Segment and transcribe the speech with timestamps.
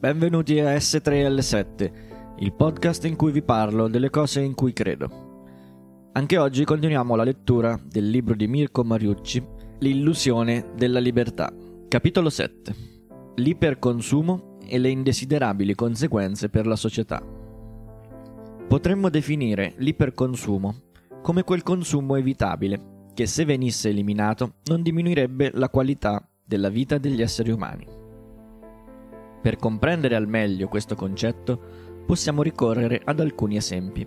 [0.00, 1.92] Benvenuti a S3L7,
[2.38, 6.08] il podcast in cui vi parlo delle cose in cui credo.
[6.12, 9.46] Anche oggi continuiamo la lettura del libro di Mirko Mariucci,
[9.80, 11.52] L'illusione della libertà.
[11.86, 12.74] Capitolo 7.
[13.34, 17.22] L'iperconsumo e le indesiderabili conseguenze per la società.
[18.68, 20.74] Potremmo definire l'iperconsumo
[21.20, 27.20] come quel consumo evitabile che se venisse eliminato non diminuirebbe la qualità della vita degli
[27.20, 27.99] esseri umani.
[29.40, 31.58] Per comprendere al meglio questo concetto
[32.06, 34.06] possiamo ricorrere ad alcuni esempi.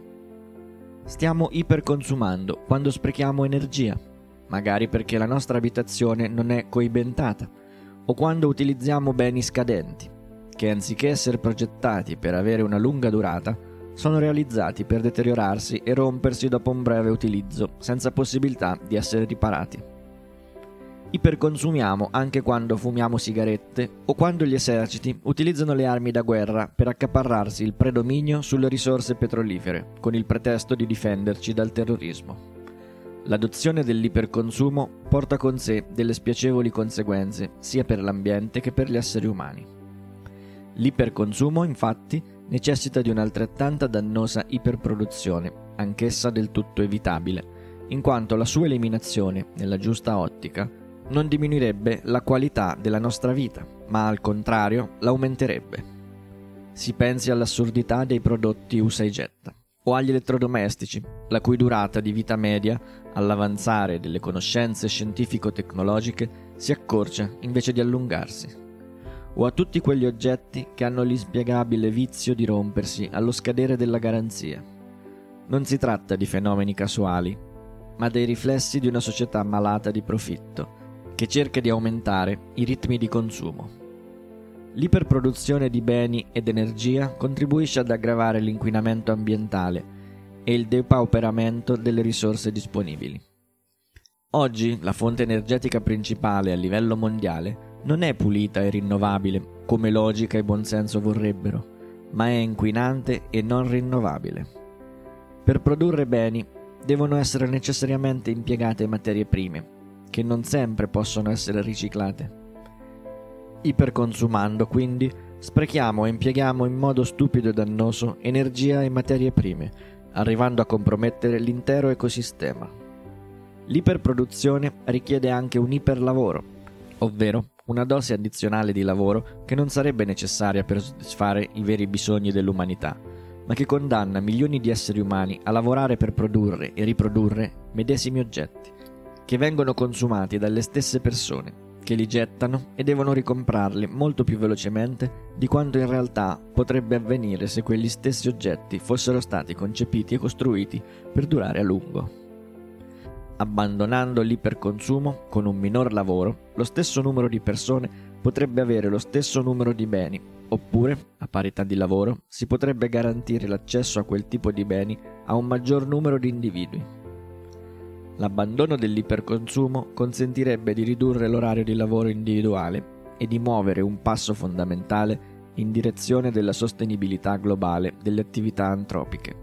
[1.06, 4.00] Stiamo iperconsumando quando sprechiamo energia,
[4.48, 7.50] magari perché la nostra abitazione non è coibentata,
[8.06, 10.10] o quando utilizziamo beni scadenti,
[10.50, 13.58] che anziché essere progettati per avere una lunga durata,
[13.94, 19.93] sono realizzati per deteriorarsi e rompersi dopo un breve utilizzo, senza possibilità di essere riparati
[21.16, 26.88] iperconsumiamo anche quando fumiamo sigarette o quando gli eserciti utilizzano le armi da guerra per
[26.88, 32.52] accaparrarsi il predominio sulle risorse petrolifere, con il pretesto di difenderci dal terrorismo.
[33.26, 39.28] L'adozione dell'iperconsumo porta con sé delle spiacevoli conseguenze sia per l'ambiente che per gli esseri
[39.28, 39.64] umani.
[40.74, 48.66] L'iperconsumo, infatti, necessita di un'altrettanta dannosa iperproduzione, anch'essa del tutto evitabile, in quanto la sua
[48.66, 55.92] eliminazione, nella giusta ottica, non diminuirebbe la qualità della nostra vita, ma al contrario l'aumenterebbe.
[56.74, 59.54] Si pensi all'assurdità dei prodotti usa e getta,
[59.86, 62.80] o agli elettrodomestici, la cui durata di vita media,
[63.14, 68.48] all'avanzare delle conoscenze scientifico-tecnologiche, si accorcia invece di allungarsi,
[69.36, 74.64] o a tutti quegli oggetti che hanno l'inspiegabile vizio di rompersi allo scadere della garanzia.
[75.48, 77.38] Non si tratta di fenomeni casuali,
[77.98, 80.82] ma dei riflessi di una società malata di profitto,
[81.16, 83.82] che cerca di aumentare i ritmi di consumo.
[84.74, 90.02] L'iperproduzione di beni ed energia contribuisce ad aggravare l'inquinamento ambientale
[90.44, 93.22] e il depauperamento delle risorse disponibili.
[94.32, 100.38] Oggi la fonte energetica principale a livello mondiale non è pulita e rinnovabile come logica
[100.38, 104.48] e buonsenso vorrebbero, ma è inquinante e non rinnovabile.
[105.44, 106.46] Per produrre beni
[106.84, 109.73] devono essere necessariamente impiegate materie prime,
[110.14, 112.42] che non sempre possono essere riciclate.
[113.64, 119.72] Iperconsumando, quindi, sprechiamo e impieghiamo in modo stupido e dannoso energia e materie prime,
[120.12, 122.70] arrivando a compromettere l'intero ecosistema.
[123.66, 126.44] L'iperproduzione richiede anche un iperlavoro,
[127.00, 132.32] ovvero una dose addizionale di lavoro che non sarebbe necessaria per soddisfare i veri bisogni
[132.32, 132.96] dell'umanità,
[133.48, 138.73] ma che condanna milioni di esseri umani a lavorare per produrre e riprodurre medesimi oggetti
[139.26, 145.32] che vengono consumati dalle stesse persone, che li gettano e devono ricomprarli molto più velocemente
[145.36, 150.82] di quanto in realtà potrebbe avvenire se quegli stessi oggetti fossero stati concepiti e costruiti
[151.12, 152.22] per durare a lungo.
[153.36, 157.90] Abbandonando l'iperconsumo con un minor lavoro, lo stesso numero di persone
[158.22, 163.48] potrebbe avere lo stesso numero di beni, oppure, a parità di lavoro, si potrebbe garantire
[163.48, 167.03] l'accesso a quel tipo di beni a un maggior numero di individui.
[168.18, 175.32] L'abbandono dell'iperconsumo consentirebbe di ridurre l'orario di lavoro individuale e di muovere un passo fondamentale
[175.56, 179.36] in direzione della sostenibilità globale delle attività antropiche.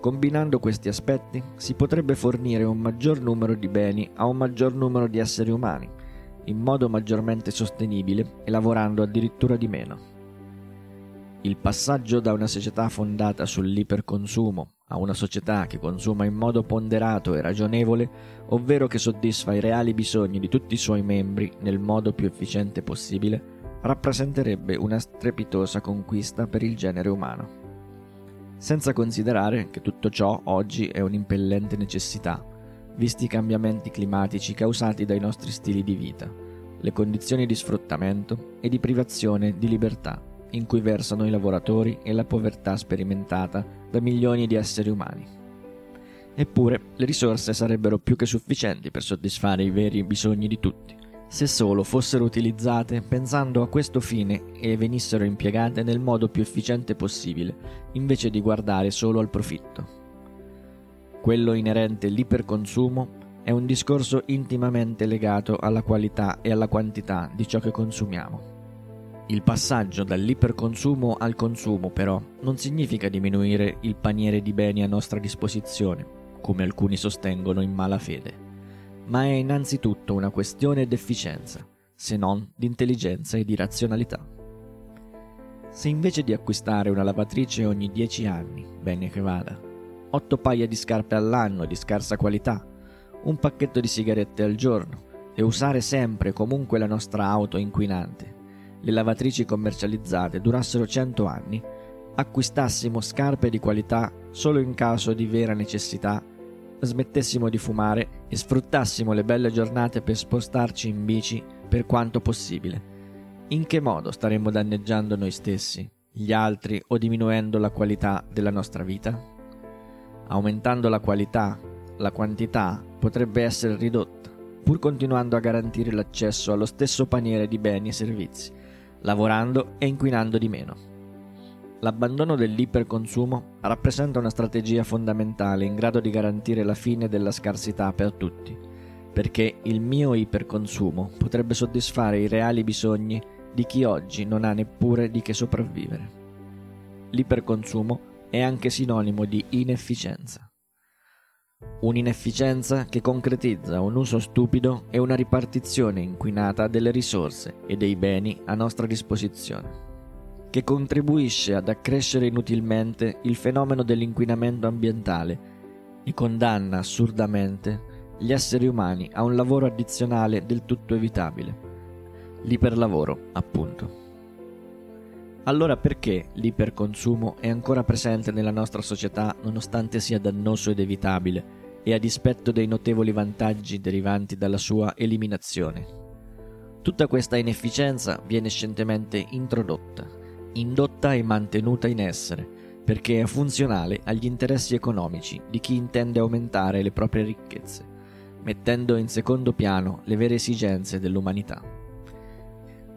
[0.00, 5.06] Combinando questi aspetti si potrebbe fornire un maggior numero di beni a un maggior numero
[5.06, 5.88] di esseri umani,
[6.46, 10.11] in modo maggiormente sostenibile e lavorando addirittura di meno.
[11.44, 17.34] Il passaggio da una società fondata sull'iperconsumo a una società che consuma in modo ponderato
[17.34, 18.08] e ragionevole,
[18.50, 22.82] ovvero che soddisfa i reali bisogni di tutti i suoi membri nel modo più efficiente
[22.82, 23.42] possibile,
[23.80, 27.48] rappresenterebbe una strepitosa conquista per il genere umano.
[28.58, 32.46] Senza considerare che tutto ciò oggi è un'impellente necessità,
[32.94, 36.32] visti i cambiamenti climatici causati dai nostri stili di vita,
[36.80, 42.12] le condizioni di sfruttamento e di privazione di libertà in cui versano i lavoratori e
[42.12, 45.26] la povertà sperimentata da milioni di esseri umani.
[46.34, 50.96] Eppure le risorse sarebbero più che sufficienti per soddisfare i veri bisogni di tutti,
[51.28, 56.94] se solo fossero utilizzate pensando a questo fine e venissero impiegate nel modo più efficiente
[56.94, 57.54] possibile,
[57.92, 60.00] invece di guardare solo al profitto.
[61.20, 67.60] Quello inerente all'iperconsumo è un discorso intimamente legato alla qualità e alla quantità di ciò
[67.60, 68.51] che consumiamo.
[69.26, 75.20] Il passaggio dall'iperconsumo al consumo, però, non significa diminuire il paniere di beni a nostra
[75.20, 76.04] disposizione,
[76.40, 78.34] come alcuni sostengono in malafede,
[79.06, 84.26] ma è innanzitutto una questione d'efficienza, se non di intelligenza e di razionalità.
[85.70, 89.58] Se invece di acquistare una lavatrice ogni 10 anni, bene che vada,
[90.10, 92.66] 8 paia di scarpe all'anno di scarsa qualità,
[93.22, 95.04] un pacchetto di sigarette al giorno
[95.34, 98.40] e usare sempre e comunque la nostra auto inquinante,
[98.82, 101.62] le lavatrici commercializzate durassero 100 anni,
[102.14, 106.22] acquistassimo scarpe di qualità solo in caso di vera necessità,
[106.80, 112.90] smettessimo di fumare e sfruttassimo le belle giornate per spostarci in bici per quanto possibile.
[113.48, 118.82] In che modo staremmo danneggiando noi stessi, gli altri o diminuendo la qualità della nostra
[118.82, 119.18] vita?
[120.28, 121.58] Aumentando la qualità,
[121.98, 124.30] la quantità potrebbe essere ridotta,
[124.62, 128.52] pur continuando a garantire l'accesso allo stesso paniere di beni e servizi,
[129.02, 130.76] lavorando e inquinando di meno.
[131.80, 138.12] L'abbandono dell'iperconsumo rappresenta una strategia fondamentale in grado di garantire la fine della scarsità per
[138.12, 138.56] tutti,
[139.12, 143.20] perché il mio iperconsumo potrebbe soddisfare i reali bisogni
[143.52, 146.20] di chi oggi non ha neppure di che sopravvivere.
[147.10, 148.00] L'iperconsumo
[148.30, 150.51] è anche sinonimo di inefficienza.
[151.80, 158.40] Un'inefficienza che concretizza un uso stupido e una ripartizione inquinata delle risorse e dei beni
[158.44, 159.90] a nostra disposizione
[160.52, 165.38] che contribuisce ad accrescere inutilmente il fenomeno dell'inquinamento ambientale
[166.04, 167.80] e condanna assurdamente
[168.18, 171.56] gli esseri umani a un lavoro addizionale del tutto evitabile.
[172.42, 174.01] L'iperlavoro, appunto.
[175.44, 181.94] Allora perché l'iperconsumo è ancora presente nella nostra società nonostante sia dannoso ed evitabile e
[181.94, 186.00] a dispetto dei notevoli vantaggi derivanti dalla sua eliminazione?
[186.82, 190.20] Tutta questa inefficienza viene scientemente introdotta
[190.54, 192.46] indotta e mantenuta in essere,
[192.84, 197.84] perché è funzionale agli interessi economici di chi intende aumentare le proprie ricchezze,
[198.42, 201.81] mettendo in secondo piano le vere esigenze dell'umanità.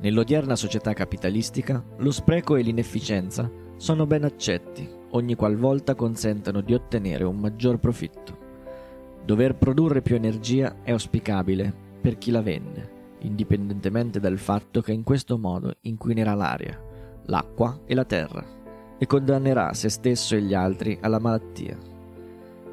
[0.01, 7.24] Nell'odierna società capitalistica, lo spreco e l'inefficienza sono ben accetti ogni qualvolta consentano di ottenere
[7.24, 8.44] un maggior profitto.
[9.24, 15.03] Dover produrre più energia è auspicabile per chi la vende, indipendentemente dal fatto che in
[15.03, 16.80] questo modo inquinerà l'aria
[17.27, 18.44] l'acqua e la terra,
[18.97, 21.77] e condannerà se stesso e gli altri alla malattia.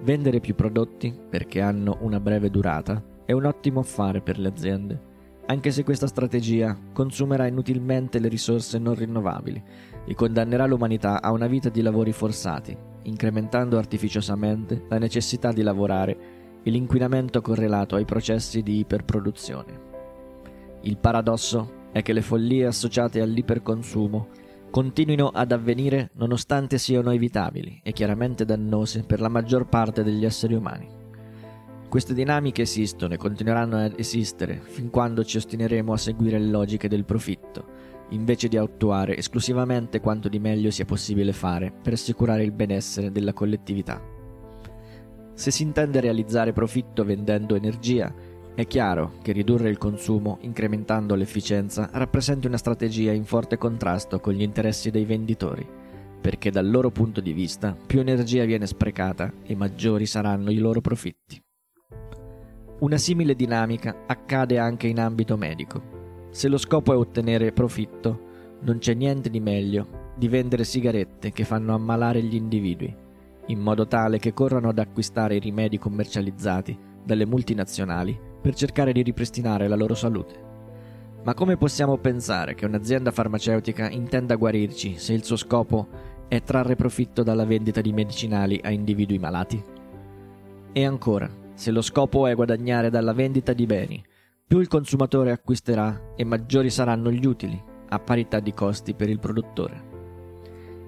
[0.03, 5.01] Vendere più prodotti, perché hanno una breve durata, è un ottimo affare per le aziende,
[5.47, 9.63] anche se questa strategia consumerà inutilmente le risorse non rinnovabili
[10.05, 16.41] e condannerà l'umanità a una vita di lavori forzati, incrementando artificiosamente la necessità di lavorare
[16.63, 19.91] e l'inquinamento correlato ai processi di iperproduzione.
[20.83, 24.29] Il paradosso è che le follie associate all'iperconsumo
[24.71, 30.55] continuino ad avvenire nonostante siano evitabili e chiaramente dannose per la maggior parte degli esseri
[30.55, 31.02] umani.
[31.93, 36.89] Queste dinamiche esistono e continueranno ad esistere fin quando ci ostineremo a seguire le logiche
[36.89, 37.67] del profitto,
[38.13, 43.35] invece di attuare esclusivamente quanto di meglio sia possibile fare per assicurare il benessere della
[43.35, 44.01] collettività.
[45.35, 48.11] Se si intende realizzare profitto vendendo energia,
[48.55, 54.33] è chiaro che ridurre il consumo, incrementando l'efficienza, rappresenta una strategia in forte contrasto con
[54.33, 55.69] gli interessi dei venditori,
[56.23, 60.81] perché dal loro punto di vista più energia viene sprecata e maggiori saranno i loro
[60.81, 61.39] profitti.
[62.83, 66.31] Una simile dinamica accade anche in ambito medico.
[66.31, 68.31] Se lo scopo è ottenere profitto,
[68.63, 72.93] non c'è niente di meglio di vendere sigarette che fanno ammalare gli individui,
[73.47, 79.03] in modo tale che corrano ad acquistare i rimedi commercializzati dalle multinazionali per cercare di
[79.03, 80.35] ripristinare la loro salute.
[81.23, 85.87] Ma come possiamo pensare che un'azienda farmaceutica intenda guarirci se il suo scopo
[86.27, 89.63] è trarre profitto dalla vendita di medicinali a individui malati?
[90.73, 94.03] E ancora, se lo scopo è guadagnare dalla vendita di beni,
[94.47, 99.19] più il consumatore acquisterà e maggiori saranno gli utili, a parità di costi per il
[99.19, 99.91] produttore.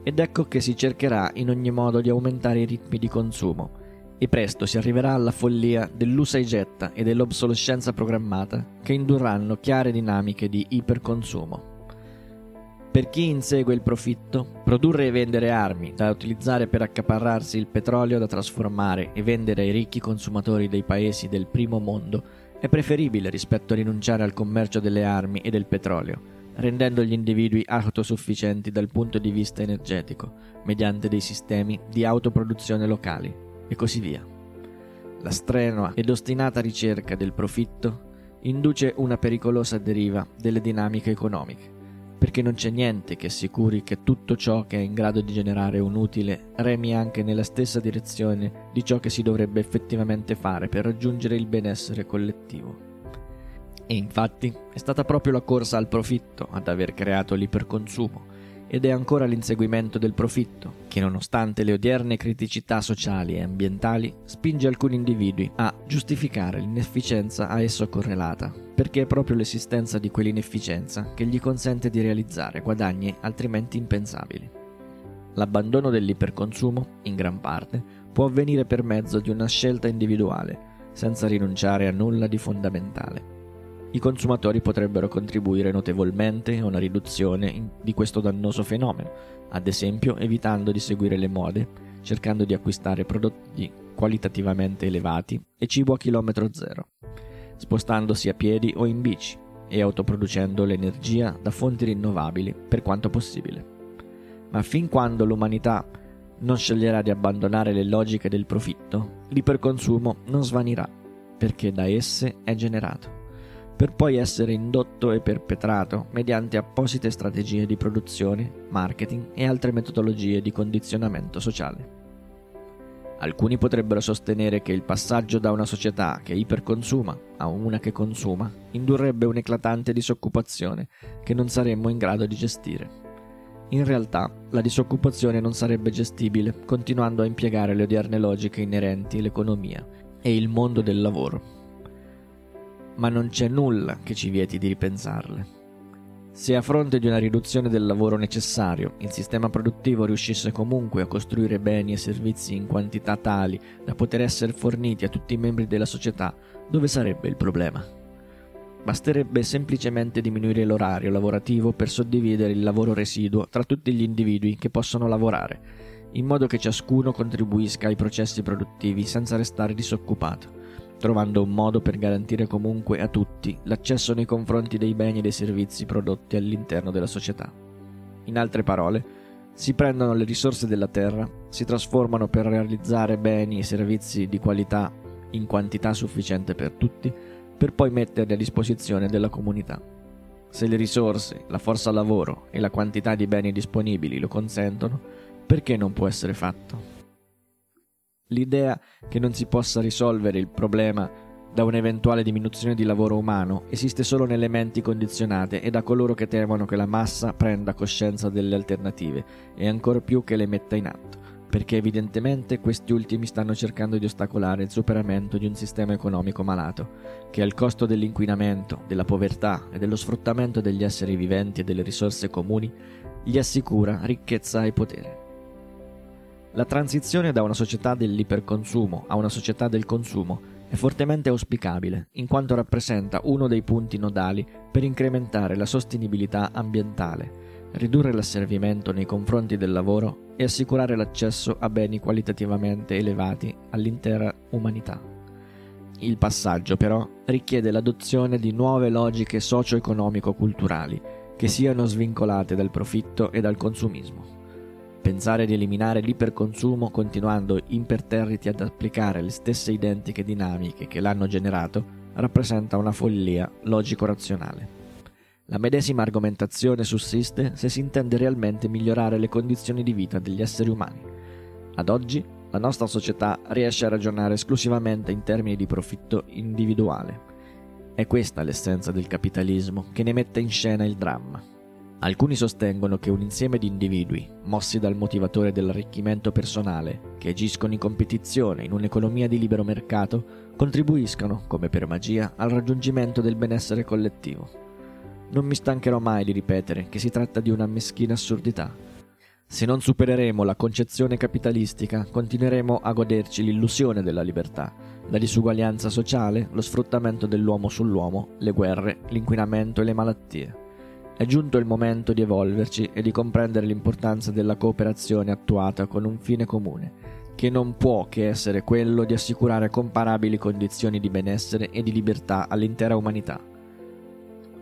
[0.02, 3.82] Ed ecco che si cercherà in ogni modo di aumentare i ritmi di consumo,
[4.18, 9.92] e presto si arriverà alla follia dell'usa e getta e dell'obsolescenza programmata che indurranno chiare
[9.92, 11.73] dinamiche di iperconsumo.
[12.94, 18.20] Per chi insegue il profitto, produrre e vendere armi da utilizzare per accaparrarsi il petrolio
[18.20, 22.22] da trasformare e vendere ai ricchi consumatori dei paesi del primo mondo
[22.60, 26.20] è preferibile rispetto a rinunciare al commercio delle armi e del petrolio,
[26.54, 30.32] rendendo gli individui autosufficienti dal punto di vista energetico,
[30.62, 33.34] mediante dei sistemi di autoproduzione locali
[33.66, 34.24] e così via.
[35.20, 41.73] La strenua ed ostinata ricerca del profitto induce una pericolosa deriva delle dinamiche economiche,
[42.24, 45.78] perché non c'è niente che assicuri che tutto ciò che è in grado di generare
[45.78, 50.84] un utile remi anche nella stessa direzione di ciò che si dovrebbe effettivamente fare per
[50.84, 52.78] raggiungere il benessere collettivo.
[53.86, 58.24] E infatti è stata proprio la corsa al profitto ad aver creato l'iperconsumo
[58.68, 64.66] ed è ancora l'inseguimento del profitto, che nonostante le odierne criticità sociali e ambientali spinge
[64.66, 71.26] alcuni individui a giustificare l'inefficienza a esso correlata, perché è proprio l'esistenza di quell'inefficienza che
[71.26, 74.50] gli consente di realizzare guadagni altrimenti impensabili.
[75.34, 81.88] L'abbandono dell'iperconsumo, in gran parte, può avvenire per mezzo di una scelta individuale, senza rinunciare
[81.88, 83.34] a nulla di fondamentale
[83.94, 89.08] i consumatori potrebbero contribuire notevolmente a una riduzione di questo dannoso fenomeno,
[89.50, 91.68] ad esempio evitando di seguire le mode,
[92.00, 96.88] cercando di acquistare prodotti qualitativamente elevati e cibo a chilometro zero,
[97.64, 103.72] spostandosi a piedi o in bici e autoproducendo l'energia da fonti rinnovabili per quanto possibile.
[104.50, 105.84] Ma fin quando l'umanità
[106.40, 110.86] non sceglierà di abbandonare le logiche del profitto, l'iperconsumo non svanirà,
[111.38, 113.22] perché da esse è generato
[113.76, 120.40] per poi essere indotto e perpetrato mediante apposite strategie di produzione, marketing e altre metodologie
[120.40, 121.93] di condizionamento sociale.
[123.24, 128.52] Alcuni potrebbero sostenere che il passaggio da una società che iperconsuma a una che consuma
[128.72, 130.88] indurrebbe un'eclatante disoccupazione
[131.24, 133.02] che non saremmo in grado di gestire.
[133.70, 139.82] In realtà la disoccupazione non sarebbe gestibile continuando a impiegare le odierne logiche inerenti all'economia
[140.20, 141.62] e il mondo del lavoro
[142.96, 145.63] ma non c'è nulla che ci vieti di ripensarle.
[146.34, 151.06] Se a fronte di una riduzione del lavoro necessario il sistema produttivo riuscisse comunque a
[151.06, 155.68] costruire beni e servizi in quantità tali da poter essere forniti a tutti i membri
[155.68, 156.34] della società,
[156.68, 157.86] dove sarebbe il problema?
[158.82, 164.70] Basterebbe semplicemente diminuire l'orario lavorativo per suddividere il lavoro residuo tra tutti gli individui che
[164.70, 165.60] possono lavorare,
[166.14, 170.63] in modo che ciascuno contribuisca ai processi produttivi senza restare disoccupato
[171.04, 175.32] trovando un modo per garantire comunque a tutti l'accesso nei confronti dei beni e dei
[175.32, 177.52] servizi prodotti all'interno della società.
[178.24, 179.04] In altre parole,
[179.52, 184.90] si prendono le risorse della terra, si trasformano per realizzare beni e servizi di qualità
[185.32, 187.12] in quantità sufficiente per tutti,
[187.54, 189.78] per poi metterli a disposizione della comunità.
[190.48, 194.98] Se le risorse, la forza lavoro e la quantità di beni disponibili lo consentono,
[195.44, 196.93] perché non può essere fatto?
[198.34, 201.08] L'idea che non si possa risolvere il problema
[201.54, 206.26] da un'eventuale diminuzione di lavoro umano esiste solo nelle menti condizionate e da coloro che
[206.26, 209.24] temono che la massa prenda coscienza delle alternative
[209.54, 214.04] e ancor più che le metta in atto, perché evidentemente questi ultimi stanno cercando di
[214.04, 216.88] ostacolare il superamento di un sistema economico malato,
[217.30, 222.28] che al costo dell'inquinamento, della povertà e dello sfruttamento degli esseri viventi e delle risorse
[222.28, 222.68] comuni
[223.22, 225.23] gli assicura ricchezza e potere.
[226.56, 232.28] La transizione da una società dell'iperconsumo a una società del consumo è fortemente auspicabile, in
[232.28, 239.56] quanto rappresenta uno dei punti nodali per incrementare la sostenibilità ambientale, ridurre l'asservimento nei confronti
[239.56, 245.02] del lavoro e assicurare l'accesso a beni qualitativamente elevati all'intera umanità.
[245.98, 251.02] Il passaggio però richiede l'adozione di nuove logiche socio-economico-culturali
[251.36, 254.33] che siano svincolate dal profitto e dal consumismo.
[255.04, 261.84] Pensare di eliminare l'iperconsumo continuando imperterriti ad applicare le stesse identiche dinamiche che l'hanno generato
[262.14, 264.68] rappresenta una follia logico-razionale.
[265.44, 270.70] La medesima argomentazione sussiste se si intende realmente migliorare le condizioni di vita degli esseri
[270.70, 271.02] umani.
[271.74, 277.20] Ad oggi la nostra società riesce a ragionare esclusivamente in termini di profitto individuale.
[277.94, 281.53] È questa l'essenza del capitalismo che ne mette in scena il dramma.
[282.04, 287.78] Alcuni sostengono che un insieme di individui, mossi dal motivatore dell'arricchimento personale, che agiscono in
[287.78, 294.50] competizione in un'economia di libero mercato, contribuiscano, come per magia, al raggiungimento del benessere collettivo.
[295.30, 298.70] Non mi stancherò mai di ripetere che si tratta di una meschina assurdità.
[299.46, 304.74] Se non supereremo la concezione capitalistica, continueremo a goderci l'illusione della libertà,
[305.08, 310.63] la disuguaglianza sociale, lo sfruttamento dell'uomo sull'uomo, le guerre, l'inquinamento e le malattie.
[311.16, 316.18] È giunto il momento di evolverci e di comprendere l'importanza della cooperazione attuata con un
[316.18, 316.92] fine comune,
[317.36, 322.48] che non può che essere quello di assicurare comparabili condizioni di benessere e di libertà
[322.48, 323.40] all'intera umanità.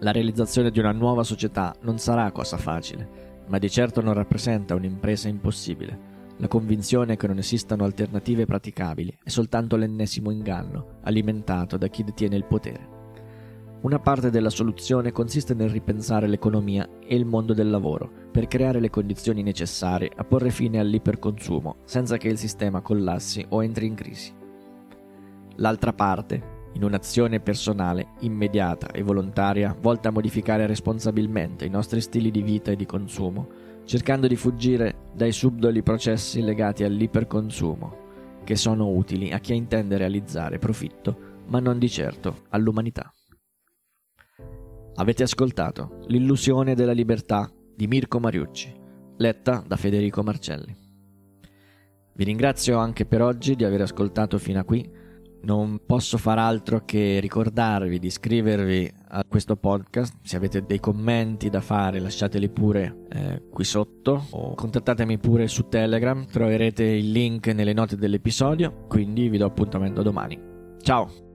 [0.01, 4.75] La realizzazione di una nuova società non sarà cosa facile, ma di certo non rappresenta
[4.75, 6.11] un'impresa impossibile.
[6.37, 12.37] La convinzione che non esistano alternative praticabili è soltanto l'ennesimo inganno alimentato da chi detiene
[12.37, 13.02] il potere.
[13.83, 18.79] Una parte della soluzione consiste nel ripensare l'economia e il mondo del lavoro per creare
[18.79, 23.95] le condizioni necessarie a porre fine all'iperconsumo senza che il sistema collassi o entri in
[23.97, 24.33] crisi.
[25.57, 32.31] L'altra parte, in un'azione personale, immediata e volontaria volta a modificare responsabilmente i nostri stili
[32.31, 33.49] di vita e di consumo,
[33.85, 37.97] cercando di fuggire dai subdoli processi legati all'iperconsumo,
[38.45, 43.13] che sono utili a chi intende realizzare profitto, ma non di certo all'umanità.
[44.97, 48.73] Avete ascoltato L'illusione della libertà di Mirko Mariucci,
[49.17, 50.77] letta da Federico Marcelli.
[52.15, 55.01] Vi ringrazio anche per oggi di aver ascoltato fino a qui.
[55.45, 60.19] Non posso far altro che ricordarvi di iscrivervi a questo podcast.
[60.23, 65.69] Se avete dei commenti da fare, lasciateli pure eh, qui sotto o contattatemi pure su
[65.69, 66.27] Telegram.
[66.27, 68.85] Troverete il link nelle note dell'episodio.
[68.87, 70.39] Quindi vi do appuntamento domani.
[70.83, 71.32] Ciao!